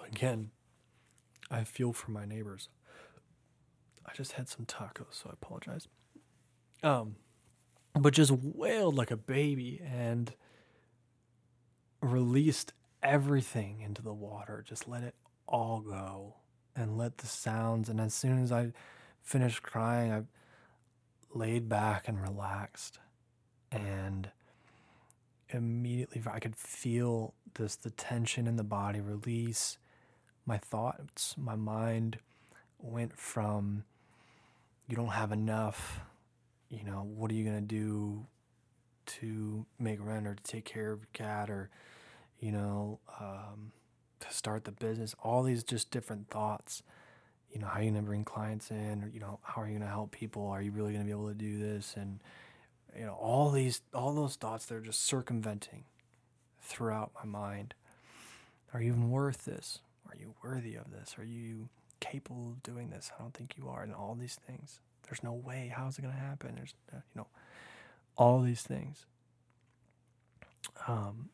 again, 0.05 0.51
I 1.51 1.63
feel 1.63 1.93
for 1.93 2.11
my 2.11 2.25
neighbors. 2.25 2.69
I 4.05 4.13
just 4.13 4.33
had 4.33 4.49
some 4.49 4.65
tacos, 4.65 5.11
so 5.11 5.29
I 5.29 5.33
apologize. 5.33 5.87
Um, 6.81 7.15
but 7.99 8.13
just 8.13 8.31
wailed 8.31 8.95
like 8.95 9.11
a 9.11 9.17
baby 9.17 9.81
and 9.85 10.33
released 12.01 12.73
everything 13.01 13.81
into 13.81 14.01
the 14.01 14.13
water. 14.13 14.63
Just 14.67 14.87
let 14.87 15.03
it 15.03 15.15
all 15.47 15.81
go 15.81 16.35
and 16.75 16.97
let 16.97 17.19
the 17.19 17.27
sounds. 17.27 17.89
And 17.89 18.01
as 18.01 18.13
soon 18.13 18.41
as 18.41 18.51
I 18.51 18.73
finished 19.21 19.61
crying, 19.63 20.11
I 20.11 20.23
laid 21.33 21.69
back 21.69 22.07
and 22.07 22.21
relaxed 22.21 22.99
and 23.71 24.29
immediately 25.49 26.21
I 26.31 26.39
could 26.39 26.55
feel 26.55 27.33
this 27.55 27.75
the 27.75 27.91
tension 27.91 28.47
in 28.47 28.55
the 28.55 28.63
body 28.63 28.99
release. 29.01 29.77
My 30.45 30.57
thoughts, 30.57 31.35
my 31.37 31.55
mind 31.55 32.17
went 32.79 33.17
from 33.17 33.83
you 34.87 34.95
don't 34.95 35.09
have 35.09 35.31
enough, 35.31 36.01
you 36.73 36.83
know, 36.83 37.07
what 37.15 37.31
are 37.31 37.33
you 37.33 37.43
going 37.43 37.59
to 37.59 37.75
do 37.75 38.25
to 39.05 39.65
make 39.79 40.03
rent 40.03 40.27
or 40.27 40.35
to 40.35 40.43
take 40.43 40.65
care 40.65 40.91
of 40.91 40.99
your 40.99 41.09
cat 41.13 41.49
or 41.49 41.69
you 42.39 42.51
know, 42.51 42.99
um, 43.21 43.71
to 44.19 44.33
start 44.33 44.65
the 44.65 44.71
business, 44.71 45.15
all 45.23 45.43
these 45.43 45.63
just 45.63 45.91
different 45.91 46.29
thoughts. 46.29 46.83
You 47.53 47.61
know, 47.61 47.67
how 47.67 47.79
are 47.79 47.83
you 47.83 47.91
going 47.91 48.03
to 48.03 48.07
bring 48.07 48.25
clients 48.25 48.69
in? 48.69 49.01
Or, 49.01 49.07
you 49.07 49.21
know, 49.21 49.39
how 49.43 49.61
are 49.61 49.65
you 49.65 49.77
going 49.77 49.87
to 49.87 49.93
help 49.93 50.11
people? 50.11 50.47
Are 50.47 50.61
you 50.61 50.71
really 50.71 50.91
going 50.91 51.03
to 51.03 51.05
be 51.05 51.17
able 51.17 51.29
to 51.29 51.35
do 51.35 51.57
this? 51.57 51.93
And, 51.95 52.19
you 52.97 53.05
know 53.05 53.13
all 53.13 53.49
these 53.49 53.81
all 53.93 54.13
those 54.13 54.35
thoughts 54.35 54.65
they're 54.65 54.79
just 54.79 55.03
circumventing 55.03 55.83
throughout 56.61 57.11
my 57.15 57.25
mind 57.25 57.73
are 58.73 58.81
you 58.81 58.91
even 58.91 59.09
worth 59.09 59.45
this 59.45 59.79
are 60.09 60.15
you 60.15 60.33
worthy 60.43 60.75
of 60.75 60.91
this 60.91 61.15
are 61.17 61.25
you 61.25 61.69
capable 61.99 62.49
of 62.49 62.63
doing 62.63 62.89
this 62.89 63.11
i 63.17 63.21
don't 63.21 63.33
think 63.33 63.57
you 63.57 63.67
are 63.67 63.81
and 63.81 63.93
all 63.93 64.15
these 64.15 64.37
things 64.47 64.79
there's 65.03 65.23
no 65.23 65.33
way 65.33 65.71
how's 65.75 65.97
it 65.97 66.01
going 66.01 66.13
to 66.13 66.19
happen 66.19 66.53
there's 66.55 66.73
uh, 66.93 66.97
you 66.97 67.21
know 67.21 67.27
all 68.15 68.41
these 68.41 68.61
things 68.61 69.05
um 70.87 71.29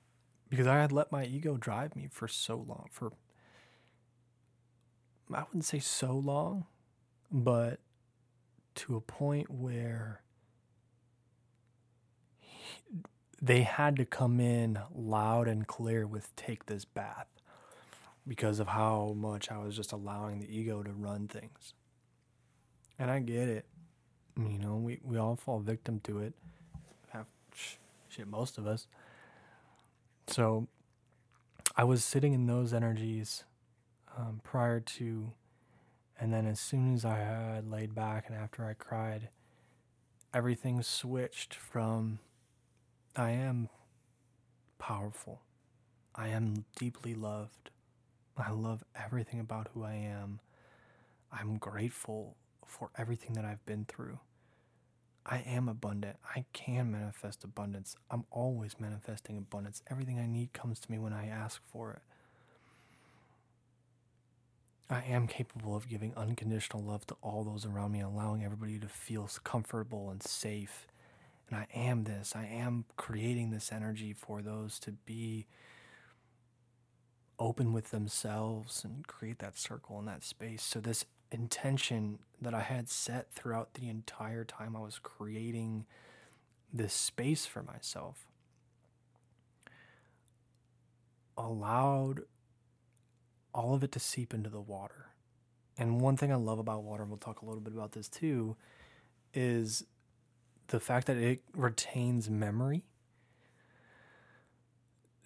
because 0.50 0.68
i 0.68 0.76
had 0.76 0.92
let 0.92 1.12
my 1.12 1.26
ego 1.26 1.58
drive 1.58 1.96
me 1.96 2.08
for 2.12 2.28
so 2.28 2.56
long 2.68 2.88
for 2.92 3.12
i 5.34 5.44
wouldn't 5.44 5.66
say 5.66 5.80
so 5.80 6.14
long 6.14 6.66
but 7.32 7.80
to 8.76 8.96
a 8.96 9.02
point 9.02 9.50
where 9.50 10.22
they 13.42 13.62
had 13.62 13.96
to 13.98 14.06
come 14.06 14.40
in 14.40 14.80
loud 14.94 15.48
and 15.48 15.68
clear 15.68 16.06
with 16.06 16.36
take 16.36 16.66
this 16.66 16.86
bath 16.86 17.28
because 18.28 18.60
of 18.60 18.68
how 18.68 19.14
much 19.18 19.50
I 19.50 19.58
was 19.60 19.76
just 19.76 19.92
allowing 19.92 20.40
the 20.40 20.56
ego 20.56 20.84
to 20.84 20.92
run 20.92 21.28
things. 21.28 21.74
And 23.00 23.10
I 23.10 23.20
get 23.20 23.48
it. 23.48 23.66
You 24.38 24.60
know, 24.60 24.76
we, 24.76 25.00
we 25.04 25.18
all 25.18 25.36
fall 25.36 25.60
victim 25.60 26.02
to 26.02 26.20
it. 26.20 26.34
Have, 27.10 27.26
shit, 28.10 28.28
most 28.28 28.58
of 28.58 28.68
us. 28.68 28.88
So 30.28 30.68
I 31.76 31.86
was 31.86 32.04
sitting 32.04 32.34
in 32.34 32.46
those 32.46 32.74
energies 32.74 33.46
um, 34.18 34.42
prior 34.44 34.80
to, 34.82 35.32
and 36.20 36.34
then 36.34 36.46
as 36.46 36.60
soon 36.60 36.94
as 36.94 37.06
I 37.06 37.18
had 37.18 37.70
laid 37.72 37.96
back 37.96 38.26
and 38.28 38.36
after 38.36 38.66
I 38.66 38.74
cried, 38.74 39.30
everything 40.34 40.82
switched 40.84 41.54
from 41.56 42.20
I 43.16 43.32
am 43.32 43.70
powerful. 44.78 45.42
I 46.16 46.30
am 46.30 46.66
deeply 46.78 47.16
loved. 47.16 47.72
I 48.38 48.52
love 48.52 48.84
everything 48.96 49.40
about 49.40 49.70
who 49.74 49.84
I 49.84 49.96
am. 49.96 50.40
I'm 51.32 51.58
grateful 51.58 52.36
for 52.70 52.90
everything 52.98 53.34
that 53.34 53.46
I've 53.46 53.66
been 53.66 53.86
through. 53.86 54.20
I 55.26 55.40
am 55.40 55.68
abundant. 55.68 56.18
I 56.36 56.46
can 56.54 56.92
manifest 56.92 57.44
abundance. 57.44 57.96
I'm 58.10 58.26
always 58.32 58.80
manifesting 58.80 59.38
abundance. 59.38 59.84
Everything 59.92 60.20
I 60.20 60.26
need 60.26 60.54
comes 60.54 60.80
to 60.80 60.92
me 60.92 60.98
when 60.98 61.14
I 61.14 61.28
ask 61.28 61.62
for 61.68 61.92
it. 61.92 62.02
I 64.90 65.04
am 65.04 65.28
capable 65.28 65.76
of 65.76 65.88
giving 65.88 66.14
unconditional 66.16 66.84
love 66.84 67.06
to 67.08 67.16
all 67.22 67.44
those 67.44 67.66
around 67.66 67.92
me, 67.92 68.02
allowing 68.02 68.44
everybody 68.44 68.80
to 68.80 68.88
feel 68.88 69.30
comfortable 69.44 70.10
and 70.10 70.24
safe 70.24 70.88
and 71.50 71.60
I 71.60 71.68
am 71.74 72.04
this. 72.04 72.34
I 72.36 72.46
am 72.46 72.86
creating 72.96 73.52
this 73.52 73.72
energy 73.72 74.14
for 74.14 74.42
those 74.42 74.80
to 74.80 74.92
be 74.92 75.48
open 77.40 77.74
with 77.74 77.92
themselves 77.92 78.84
and 78.84 79.08
create 79.08 79.40
that 79.40 79.58
circle 79.58 79.98
and 80.00 80.08
that 80.08 80.24
space. 80.24 80.62
So, 80.62 80.80
this 80.80 81.06
intention 81.32 82.20
that 82.42 82.54
I 82.54 82.62
had 82.62 82.90
set 82.90 83.32
throughout 83.32 83.74
the 83.74 83.90
entire 83.90 84.44
time 84.44 84.76
I 84.76 84.80
was 84.80 85.00
creating 85.00 85.86
this 86.72 86.94
space 86.94 87.46
for 87.46 87.64
myself 87.64 88.26
allowed 91.38 92.22
all 93.54 93.74
of 93.74 93.84
it 93.84 93.92
to 93.94 94.00
seep 94.00 94.34
into 94.34 94.50
the 94.50 94.62
water. 94.62 95.08
And 95.78 96.02
one 96.02 96.18
thing 96.18 96.32
I 96.32 96.36
love 96.36 96.60
about 96.60 96.84
water, 96.84 97.04
and 97.04 97.12
we'll 97.12 97.18
talk 97.18 97.42
a 97.42 97.46
little 97.46 97.62
bit 97.62 97.74
about 97.74 97.94
this 97.94 98.10
too, 98.10 98.58
is 99.34 99.86
the 100.68 100.80
fact 100.80 101.08
that 101.08 101.18
it 101.18 101.42
retains 101.54 102.30
memory 102.30 102.84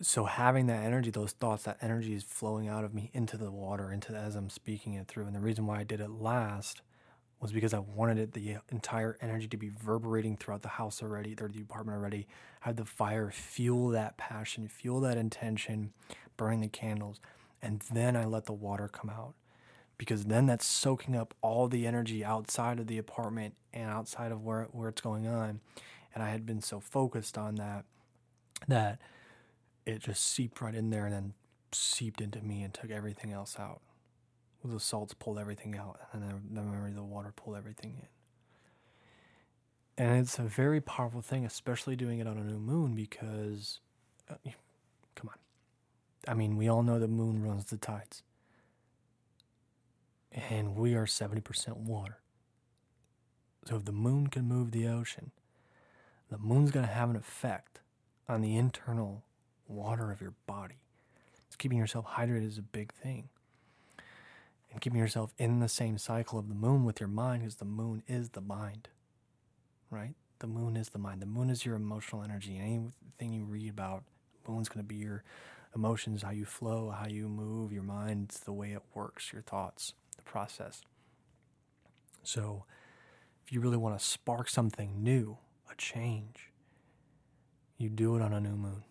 so 0.03 0.25
having 0.25 0.67
that 0.67 0.83
energy, 0.83 1.09
those 1.09 1.31
thoughts, 1.31 1.63
that 1.63 1.77
energy 1.81 2.13
is 2.13 2.23
flowing 2.23 2.67
out 2.67 2.83
of 2.83 2.93
me 2.93 3.09
into 3.13 3.37
the 3.37 3.51
water, 3.51 3.91
into 3.91 4.13
as 4.13 4.35
I'm 4.35 4.49
speaking 4.49 4.95
it 4.95 5.07
through. 5.07 5.25
And 5.25 5.35
the 5.35 5.39
reason 5.39 5.65
why 5.65 5.79
I 5.79 5.83
did 5.83 6.01
it 6.01 6.09
last 6.09 6.81
was 7.39 7.51
because 7.51 7.73
I 7.73 7.79
wanted 7.79 8.19
it 8.19 8.33
the 8.33 8.57
entire 8.71 9.17
energy 9.21 9.47
to 9.47 9.57
be 9.57 9.69
reverberating 9.69 10.37
throughout 10.37 10.61
the 10.61 10.69
house 10.69 11.01
already, 11.01 11.35
or 11.39 11.47
the 11.47 11.61
apartment 11.61 11.97
already. 11.97 12.27
Had 12.61 12.77
the 12.77 12.85
fire 12.85 13.31
fuel 13.31 13.89
that 13.89 14.17
passion, 14.17 14.67
fuel 14.67 14.99
that 15.01 15.17
intention, 15.17 15.93
burning 16.37 16.61
the 16.61 16.67
candles, 16.67 17.19
and 17.61 17.81
then 17.91 18.15
I 18.15 18.25
let 18.25 18.45
the 18.45 18.53
water 18.53 18.87
come 18.87 19.09
out. 19.09 19.35
Because 19.97 20.25
then 20.25 20.47
that's 20.47 20.65
soaking 20.65 21.15
up 21.15 21.33
all 21.41 21.67
the 21.67 21.87
energy 21.87 22.25
outside 22.25 22.79
of 22.79 22.87
the 22.87 22.97
apartment 22.97 23.55
and 23.73 23.89
outside 23.89 24.31
of 24.31 24.43
where 24.43 24.67
where 24.71 24.89
it's 24.89 25.01
going 25.01 25.27
on. 25.27 25.61
And 26.13 26.23
I 26.23 26.29
had 26.29 26.45
been 26.45 26.61
so 26.61 26.79
focused 26.79 27.37
on 27.37 27.55
that 27.55 27.85
that 28.67 28.99
it 29.85 29.99
just 29.99 30.25
seeped 30.25 30.61
right 30.61 30.75
in 30.75 30.89
there 30.89 31.05
and 31.05 31.13
then 31.13 31.33
seeped 31.71 32.21
into 32.21 32.41
me 32.41 32.63
and 32.63 32.73
took 32.73 32.91
everything 32.91 33.31
else 33.31 33.57
out. 33.59 33.81
The 34.63 34.79
salts 34.79 35.13
pulled 35.13 35.39
everything 35.39 35.75
out, 35.75 35.99
and 36.13 36.23
then 36.23 36.41
the 36.53 36.61
memory 36.61 36.93
the 36.93 37.03
water 37.03 37.33
pulled 37.35 37.57
everything 37.57 37.97
in. 37.99 38.07
And 40.05 40.19
it's 40.19 40.39
a 40.39 40.43
very 40.43 40.79
powerful 40.79 41.21
thing, 41.21 41.45
especially 41.45 41.97
doing 41.97 42.19
it 42.19 42.27
on 42.27 42.37
a 42.37 42.43
new 42.43 42.59
moon, 42.59 42.95
because, 42.95 43.81
uh, 44.29 44.35
come 45.15 45.29
on. 45.29 45.35
I 46.27 46.33
mean, 46.33 46.55
we 46.55 46.69
all 46.69 46.81
know 46.81 46.97
the 46.97 47.09
moon 47.09 47.43
runs 47.43 47.65
the 47.65 47.77
tides. 47.77 48.23
And 50.31 50.77
we 50.77 50.95
are 50.95 51.05
70% 51.05 51.77
water. 51.77 52.19
So 53.65 53.75
if 53.75 53.85
the 53.85 53.91
moon 53.91 54.27
can 54.27 54.45
move 54.45 54.71
the 54.71 54.87
ocean, 54.87 55.31
the 56.29 56.37
moon's 56.37 56.71
going 56.71 56.87
to 56.87 56.91
have 56.91 57.09
an 57.09 57.15
effect 57.15 57.81
on 58.27 58.41
the 58.41 58.55
internal 58.55 59.23
water 59.73 60.11
of 60.11 60.21
your 60.21 60.33
body. 60.47 60.75
So 61.49 61.55
keeping 61.57 61.77
yourself 61.77 62.05
hydrated 62.05 62.47
is 62.47 62.57
a 62.57 62.63
big 62.63 62.93
thing. 62.93 63.29
And 64.71 64.81
keeping 64.81 64.99
yourself 64.99 65.33
in 65.37 65.59
the 65.59 65.69
same 65.69 65.97
cycle 65.97 66.39
of 66.39 66.49
the 66.49 66.55
moon 66.55 66.83
with 66.83 66.99
your 66.99 67.09
mind, 67.09 67.43
because 67.43 67.55
the 67.55 67.65
moon 67.65 68.01
is 68.07 68.29
the 68.29 68.41
mind, 68.41 68.89
right? 69.91 70.15
The 70.39 70.47
moon 70.47 70.75
is 70.75 70.89
the 70.89 70.97
mind. 70.97 71.21
The 71.21 71.27
moon 71.27 71.49
is 71.49 71.65
your 71.65 71.75
emotional 71.75 72.23
energy. 72.23 72.57
Anything 72.57 73.33
you 73.33 73.45
read 73.45 73.69
about, 73.69 74.03
the 74.43 74.51
moon's 74.51 74.69
going 74.69 74.83
to 74.83 74.87
be 74.87 74.95
your 74.95 75.23
emotions, 75.75 76.23
how 76.23 76.31
you 76.31 76.45
flow, 76.45 76.89
how 76.89 77.07
you 77.07 77.27
move, 77.27 77.71
your 77.71 77.83
mind, 77.83 78.29
the 78.45 78.51
way 78.51 78.71
it 78.71 78.81
works, 78.93 79.31
your 79.31 79.41
thoughts, 79.41 79.93
the 80.15 80.23
process. 80.23 80.81
So, 82.23 82.65
if 83.45 83.51
you 83.51 83.59
really 83.59 83.77
want 83.77 83.97
to 83.97 84.03
spark 84.03 84.49
something 84.49 85.03
new, 85.03 85.37
a 85.71 85.75
change, 85.75 86.51
you 87.77 87.89
do 87.89 88.15
it 88.15 88.21
on 88.21 88.33
a 88.33 88.39
new 88.39 88.55
moon. 88.55 88.83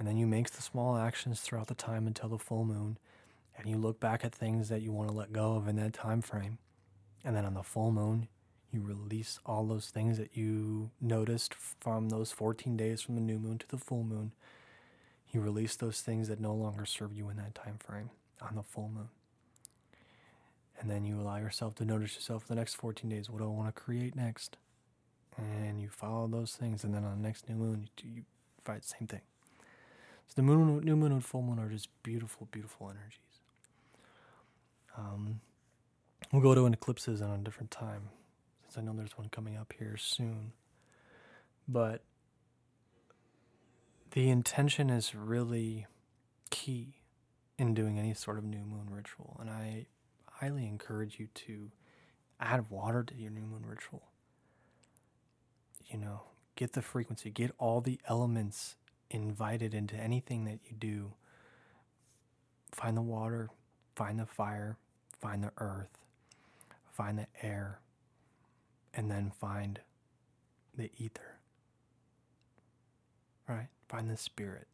And 0.00 0.08
then 0.08 0.16
you 0.16 0.26
make 0.26 0.50
the 0.50 0.62
small 0.62 0.96
actions 0.96 1.42
throughout 1.42 1.66
the 1.66 1.74
time 1.74 2.06
until 2.06 2.30
the 2.30 2.38
full 2.38 2.64
moon, 2.64 2.96
and 3.58 3.68
you 3.68 3.76
look 3.76 4.00
back 4.00 4.24
at 4.24 4.34
things 4.34 4.70
that 4.70 4.80
you 4.80 4.92
want 4.92 5.10
to 5.10 5.14
let 5.14 5.30
go 5.30 5.56
of 5.56 5.68
in 5.68 5.76
that 5.76 5.92
time 5.92 6.22
frame. 6.22 6.56
And 7.22 7.36
then 7.36 7.44
on 7.44 7.52
the 7.52 7.62
full 7.62 7.92
moon, 7.92 8.28
you 8.72 8.80
release 8.80 9.38
all 9.44 9.66
those 9.66 9.88
things 9.88 10.16
that 10.16 10.34
you 10.34 10.90
noticed 11.02 11.52
from 11.54 12.08
those 12.08 12.32
14 12.32 12.78
days 12.78 13.02
from 13.02 13.14
the 13.14 13.20
new 13.20 13.38
moon 13.38 13.58
to 13.58 13.68
the 13.68 13.76
full 13.76 14.02
moon. 14.02 14.32
You 15.32 15.42
release 15.42 15.76
those 15.76 16.00
things 16.00 16.28
that 16.28 16.40
no 16.40 16.54
longer 16.54 16.86
serve 16.86 17.12
you 17.12 17.28
in 17.28 17.36
that 17.36 17.54
time 17.54 17.76
frame 17.78 18.08
on 18.40 18.54
the 18.54 18.62
full 18.62 18.88
moon. 18.88 19.10
And 20.80 20.90
then 20.90 21.04
you 21.04 21.20
allow 21.20 21.36
yourself 21.36 21.74
to 21.74 21.84
notice 21.84 22.14
yourself 22.14 22.44
for 22.44 22.48
the 22.48 22.54
next 22.54 22.76
14 22.76 23.10
days. 23.10 23.28
What 23.28 23.40
do 23.40 23.44
I 23.44 23.48
want 23.48 23.74
to 23.74 23.78
create 23.78 24.16
next? 24.16 24.56
And 25.36 25.78
you 25.78 25.90
follow 25.90 26.26
those 26.26 26.52
things. 26.52 26.84
And 26.84 26.94
then 26.94 27.04
on 27.04 27.20
the 27.20 27.28
next 27.28 27.50
new 27.50 27.54
moon, 27.54 27.90
you, 28.02 28.10
you 28.10 28.22
the 28.64 28.80
same 28.80 29.06
thing. 29.06 29.20
So 30.30 30.34
the 30.36 30.42
moon, 30.42 30.84
new 30.84 30.94
moon, 30.94 31.10
and 31.10 31.24
full 31.24 31.42
moon 31.42 31.58
are 31.58 31.68
just 31.68 31.88
beautiful, 32.04 32.46
beautiful 32.52 32.88
energies. 32.88 33.40
Um, 34.96 35.40
we'll 36.32 36.40
go 36.40 36.54
to 36.54 36.66
an 36.66 36.72
eclipses 36.72 37.20
on 37.20 37.30
a 37.32 37.38
different 37.38 37.72
time, 37.72 38.10
since 38.62 38.78
I 38.78 38.80
know 38.80 38.92
there's 38.96 39.18
one 39.18 39.28
coming 39.28 39.56
up 39.56 39.74
here 39.76 39.96
soon. 39.96 40.52
But 41.66 42.04
the 44.12 44.30
intention 44.30 44.88
is 44.88 45.16
really 45.16 45.88
key 46.50 46.94
in 47.58 47.74
doing 47.74 47.98
any 47.98 48.14
sort 48.14 48.38
of 48.38 48.44
new 48.44 48.64
moon 48.64 48.86
ritual, 48.88 49.36
and 49.40 49.50
I 49.50 49.86
highly 50.30 50.64
encourage 50.64 51.18
you 51.18 51.26
to 51.34 51.72
add 52.38 52.70
water 52.70 53.02
to 53.02 53.14
your 53.16 53.32
new 53.32 53.42
moon 53.42 53.64
ritual. 53.66 54.04
You 55.88 55.98
know, 55.98 56.20
get 56.54 56.74
the 56.74 56.82
frequency, 56.82 57.30
get 57.30 57.50
all 57.58 57.80
the 57.80 58.00
elements 58.08 58.76
invited 59.10 59.74
into 59.74 59.96
anything 59.96 60.44
that 60.44 60.60
you 60.64 60.76
do. 60.76 61.12
Find 62.72 62.96
the 62.96 63.02
water, 63.02 63.50
find 63.96 64.18
the 64.18 64.26
fire, 64.26 64.76
find 65.20 65.42
the 65.42 65.52
earth, 65.58 65.98
find 66.92 67.18
the 67.18 67.26
air, 67.42 67.80
and 68.94 69.10
then 69.10 69.32
find 69.40 69.80
the 70.76 70.90
ether. 70.98 71.38
Right? 73.48 73.68
Find 73.88 74.08
the 74.08 74.16
spirit. 74.16 74.68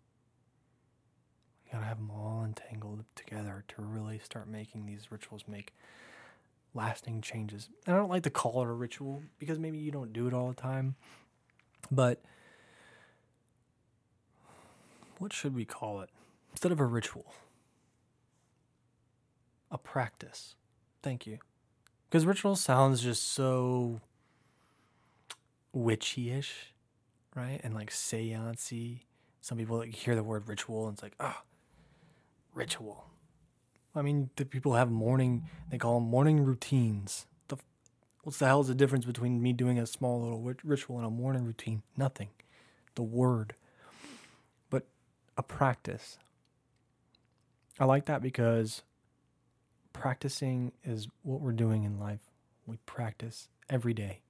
You 1.64 1.72
gotta 1.72 1.86
have 1.86 1.98
them 1.98 2.10
all 2.10 2.44
entangled 2.44 3.04
together 3.14 3.64
to 3.68 3.82
really 3.82 4.20
start 4.22 4.48
making 4.48 4.86
these 4.86 5.10
rituals 5.10 5.44
make 5.48 5.72
lasting 6.74 7.22
changes. 7.22 7.68
And 7.86 7.96
I 7.96 7.98
don't 7.98 8.10
like 8.10 8.22
to 8.24 8.30
call 8.30 8.62
it 8.62 8.68
a 8.68 8.72
ritual 8.72 9.22
because 9.38 9.58
maybe 9.58 9.78
you 9.78 9.90
don't 9.90 10.12
do 10.12 10.28
it 10.28 10.34
all 10.34 10.48
the 10.48 10.54
time, 10.54 10.94
but 11.90 12.20
what 15.18 15.32
should 15.32 15.54
we 15.54 15.64
call 15.64 16.00
it? 16.00 16.10
Instead 16.52 16.72
of 16.72 16.80
a 16.80 16.84
ritual, 16.84 17.34
a 19.70 19.78
practice. 19.78 20.54
Thank 21.02 21.26
you. 21.26 21.38
Because 22.08 22.24
ritual 22.24 22.56
sounds 22.56 23.02
just 23.02 23.32
so 23.32 24.00
witchy 25.72 26.30
ish, 26.30 26.72
right? 27.34 27.60
And 27.62 27.74
like 27.74 27.90
seancey. 27.90 29.00
Some 29.40 29.58
people 29.58 29.78
like 29.78 29.94
hear 29.94 30.14
the 30.14 30.22
word 30.22 30.48
ritual 30.48 30.86
and 30.86 30.94
it's 30.94 31.02
like, 31.02 31.14
ah, 31.20 31.42
ritual. 32.54 33.06
I 33.94 34.02
mean, 34.02 34.30
the 34.36 34.44
people 34.44 34.74
have 34.74 34.90
morning, 34.90 35.44
they 35.70 35.78
call 35.78 36.00
them 36.00 36.08
morning 36.08 36.44
routines. 36.44 37.26
The, 37.48 37.56
what's 38.22 38.38
the 38.38 38.46
hell 38.46 38.60
is 38.60 38.68
the 38.68 38.74
difference 38.74 39.04
between 39.04 39.42
me 39.42 39.52
doing 39.52 39.78
a 39.78 39.86
small 39.86 40.22
little 40.22 40.54
ritual 40.64 40.98
and 40.98 41.06
a 41.06 41.10
morning 41.10 41.44
routine? 41.44 41.82
Nothing. 41.96 42.28
The 42.94 43.02
word 43.02 43.54
a 45.36 45.42
practice. 45.42 46.18
I 47.78 47.84
like 47.84 48.06
that 48.06 48.22
because 48.22 48.82
practicing 49.92 50.72
is 50.84 51.08
what 51.22 51.40
we're 51.40 51.52
doing 51.52 51.84
in 51.84 51.98
life. 51.98 52.30
We 52.66 52.78
practice 52.86 53.48
every 53.68 53.94
day. 53.94 54.20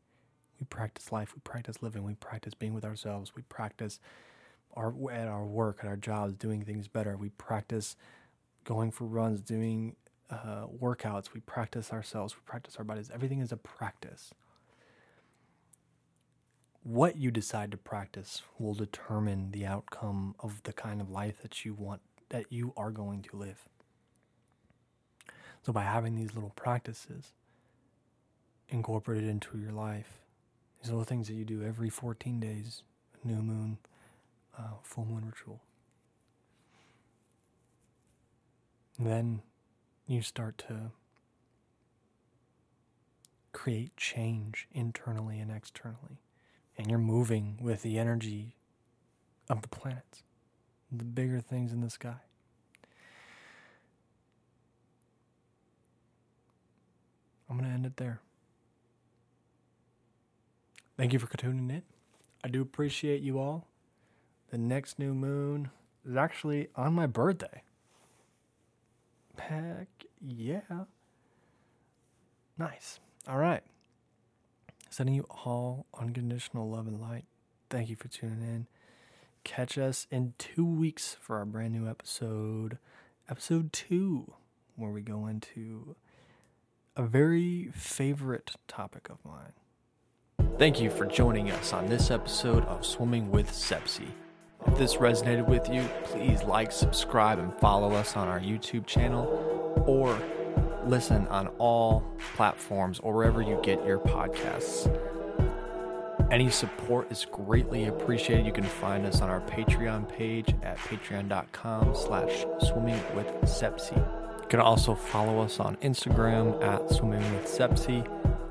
We 0.60 0.66
practice 0.66 1.12
life. 1.12 1.34
We 1.34 1.40
practice 1.44 1.82
living. 1.82 2.02
We 2.02 2.14
practice 2.14 2.54
being 2.54 2.74
with 2.74 2.84
ourselves. 2.84 3.32
We 3.36 3.42
practice 3.42 4.00
our 4.74 4.94
at 5.10 5.28
our 5.28 5.44
work, 5.44 5.78
at 5.82 5.86
our 5.86 5.96
jobs, 5.96 6.34
doing 6.34 6.64
things 6.64 6.88
better. 6.88 7.16
We 7.16 7.30
practice 7.30 7.96
going 8.64 8.90
for 8.90 9.04
runs, 9.04 9.40
doing 9.40 9.96
uh, 10.30 10.66
workouts. 10.66 11.32
We 11.32 11.40
practice 11.40 11.92
ourselves. 11.92 12.34
We 12.34 12.40
practice 12.46 12.76
our 12.76 12.84
bodies. 12.84 13.10
Everything 13.12 13.40
is 13.40 13.52
a 13.52 13.56
practice 13.56 14.32
what 16.86 17.16
you 17.16 17.32
decide 17.32 17.72
to 17.72 17.76
practice 17.76 18.42
will 18.60 18.72
determine 18.72 19.50
the 19.50 19.66
outcome 19.66 20.36
of 20.38 20.62
the 20.62 20.72
kind 20.72 21.00
of 21.00 21.10
life 21.10 21.42
that 21.42 21.64
you 21.64 21.74
want 21.74 22.00
that 22.28 22.44
you 22.48 22.72
are 22.76 22.92
going 22.92 23.22
to 23.22 23.36
live. 23.36 23.68
So 25.64 25.72
by 25.72 25.82
having 25.82 26.14
these 26.14 26.32
little 26.32 26.52
practices 26.54 27.32
incorporated 28.68 29.28
into 29.28 29.58
your 29.58 29.72
life, 29.72 30.20
these 30.80 30.90
little 30.90 31.04
things 31.04 31.26
that 31.26 31.34
you 31.34 31.44
do 31.44 31.60
every 31.60 31.90
14 31.90 32.38
days, 32.38 32.84
new 33.24 33.42
moon, 33.42 33.78
uh, 34.56 34.74
full 34.84 35.06
moon 35.06 35.24
ritual, 35.26 35.60
then 38.96 39.42
you 40.06 40.22
start 40.22 40.56
to 40.68 40.92
create 43.52 43.96
change 43.96 44.68
internally 44.72 45.40
and 45.40 45.50
externally 45.50 46.20
and 46.76 46.88
you're 46.88 46.98
moving 46.98 47.58
with 47.60 47.82
the 47.82 47.98
energy 47.98 48.56
of 49.48 49.62
the 49.62 49.68
planets, 49.68 50.22
the 50.90 51.04
bigger 51.04 51.40
things 51.40 51.72
in 51.72 51.80
the 51.80 51.90
sky. 51.90 52.16
I'm 57.48 57.58
going 57.58 57.68
to 57.68 57.74
end 57.74 57.86
it 57.86 57.96
there. 57.96 58.20
Thank 60.96 61.12
you 61.12 61.18
for 61.18 61.34
tuning 61.36 61.70
in. 61.70 61.82
I 62.42 62.48
do 62.48 62.62
appreciate 62.62 63.22
you 63.22 63.38
all. 63.38 63.68
The 64.50 64.58
next 64.58 64.98
new 64.98 65.14
moon 65.14 65.70
is 66.04 66.16
actually 66.16 66.68
on 66.74 66.94
my 66.94 67.06
birthday. 67.06 67.62
Heck 69.38 69.88
yeah. 70.20 70.84
Nice. 72.58 73.00
All 73.28 73.38
right. 73.38 73.62
Sending 74.90 75.14
you 75.14 75.26
all 75.44 75.86
unconditional 75.98 76.70
love 76.70 76.86
and 76.86 77.00
light. 77.00 77.24
Thank 77.70 77.88
you 77.90 77.96
for 77.96 78.08
tuning 78.08 78.40
in. 78.40 78.66
catch 79.46 79.78
us 79.78 80.08
in 80.10 80.34
two 80.38 80.66
weeks 80.66 81.16
for 81.20 81.36
our 81.36 81.44
brand 81.44 81.72
new 81.72 81.88
episode, 81.88 82.78
episode 83.30 83.72
two, 83.72 84.34
where 84.74 84.90
we 84.90 85.00
go 85.00 85.26
into 85.28 85.94
a 86.96 87.04
very 87.04 87.70
favorite 87.72 88.56
topic 88.66 89.08
of 89.08 89.18
mine. 89.24 89.52
Thank 90.58 90.80
you 90.80 90.90
for 90.90 91.06
joining 91.06 91.50
us 91.52 91.72
on 91.72 91.86
this 91.86 92.10
episode 92.10 92.64
of 92.64 92.84
Swimming 92.84 93.30
with 93.30 93.50
Sepsey. 93.52 94.08
If 94.66 94.76
this 94.76 94.96
resonated 94.96 95.46
with 95.46 95.68
you, 95.68 95.88
please 96.04 96.42
like, 96.42 96.72
subscribe, 96.72 97.38
and 97.38 97.54
follow 97.54 97.92
us 97.92 98.16
on 98.16 98.26
our 98.26 98.40
YouTube 98.40 98.86
channel 98.86 99.26
or 99.86 100.18
listen 100.86 101.26
on 101.28 101.48
all 101.58 102.04
platforms 102.34 103.00
or 103.00 103.14
wherever 103.14 103.42
you 103.42 103.60
get 103.62 103.84
your 103.84 103.98
podcasts. 103.98 104.90
Any 106.30 106.50
support 106.50 107.10
is 107.12 107.26
greatly 107.30 107.84
appreciated. 107.84 108.46
You 108.46 108.52
can 108.52 108.64
find 108.64 109.06
us 109.06 109.20
on 109.20 109.30
our 109.30 109.40
Patreon 109.42 110.08
page 110.08 110.54
at 110.62 110.76
patreon.com 110.78 111.94
slash 111.94 112.44
swimming 112.66 113.00
with 113.14 113.26
sepsey. 113.42 113.96
You 113.96 114.48
can 114.48 114.60
also 114.60 114.94
follow 114.94 115.40
us 115.40 115.60
on 115.60 115.76
Instagram 115.76 116.62
at 116.62 116.90
swimming 116.90 117.22
with 117.34 117.46
sepsey 117.46 118.04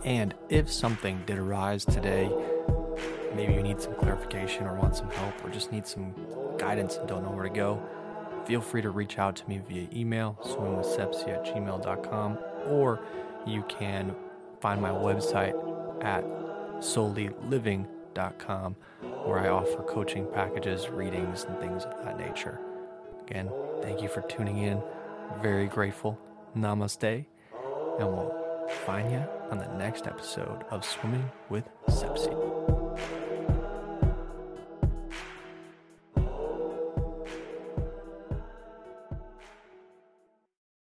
and 0.06 0.36
if 0.50 0.72
something 0.72 1.24
did 1.26 1.40
arise 1.40 1.84
today, 1.84 2.30
maybe 3.36 3.54
you 3.54 3.64
need 3.64 3.82
some 3.82 3.96
clarification 3.96 4.68
or 4.68 4.76
want 4.76 4.96
some 4.96 5.10
help 5.10 5.44
or 5.44 5.50
just 5.50 5.72
need 5.72 5.88
some 5.88 6.14
guidance 6.60 6.98
and 6.98 7.10
don't 7.10 7.24
know 7.24 7.32
where 7.32 7.44
to 7.44 7.50
go, 7.50 7.82
feel 8.46 8.62
free 8.62 8.82
to 8.82 8.90
reach 8.90 9.18
out 9.18 9.36
to 9.38 9.48
me 9.48 9.62
via 9.68 9.88
email, 9.94 10.38
swimmingwithsepsey 10.44 11.30
at 11.30 11.46
gmail.com, 11.46 12.38
or 12.68 13.02
you 13.46 13.64
can 13.64 14.16
find 14.60 14.82
my 14.82 14.90
website 14.90 15.54
at 16.04 16.24
soliliving.com 16.80 18.76
where 19.26 19.40
I 19.40 19.50
offer 19.50 19.84
coaching 19.84 20.28
packages, 20.34 20.90
readings, 20.90 21.44
and 21.44 21.60
things 21.60 21.84
of 21.84 22.06
that 22.06 22.18
nature. 22.18 22.60
Again, 23.28 23.50
thank 23.82 24.02
you 24.02 24.08
for 24.08 24.22
tuning 24.22 24.60
in. 24.60 24.82
Very 25.42 25.68
grateful. 25.68 26.20
Namaste. 26.56 27.26
And 28.00 28.08
we'll 28.08 28.34
find 28.86 29.12
you 29.12 29.24
on 29.52 29.58
the 29.58 29.68
next 29.78 30.08
episode 30.08 30.64
of 30.70 30.86
Swimming 30.86 31.30
with 31.50 31.68
Sepsey. 31.88 32.55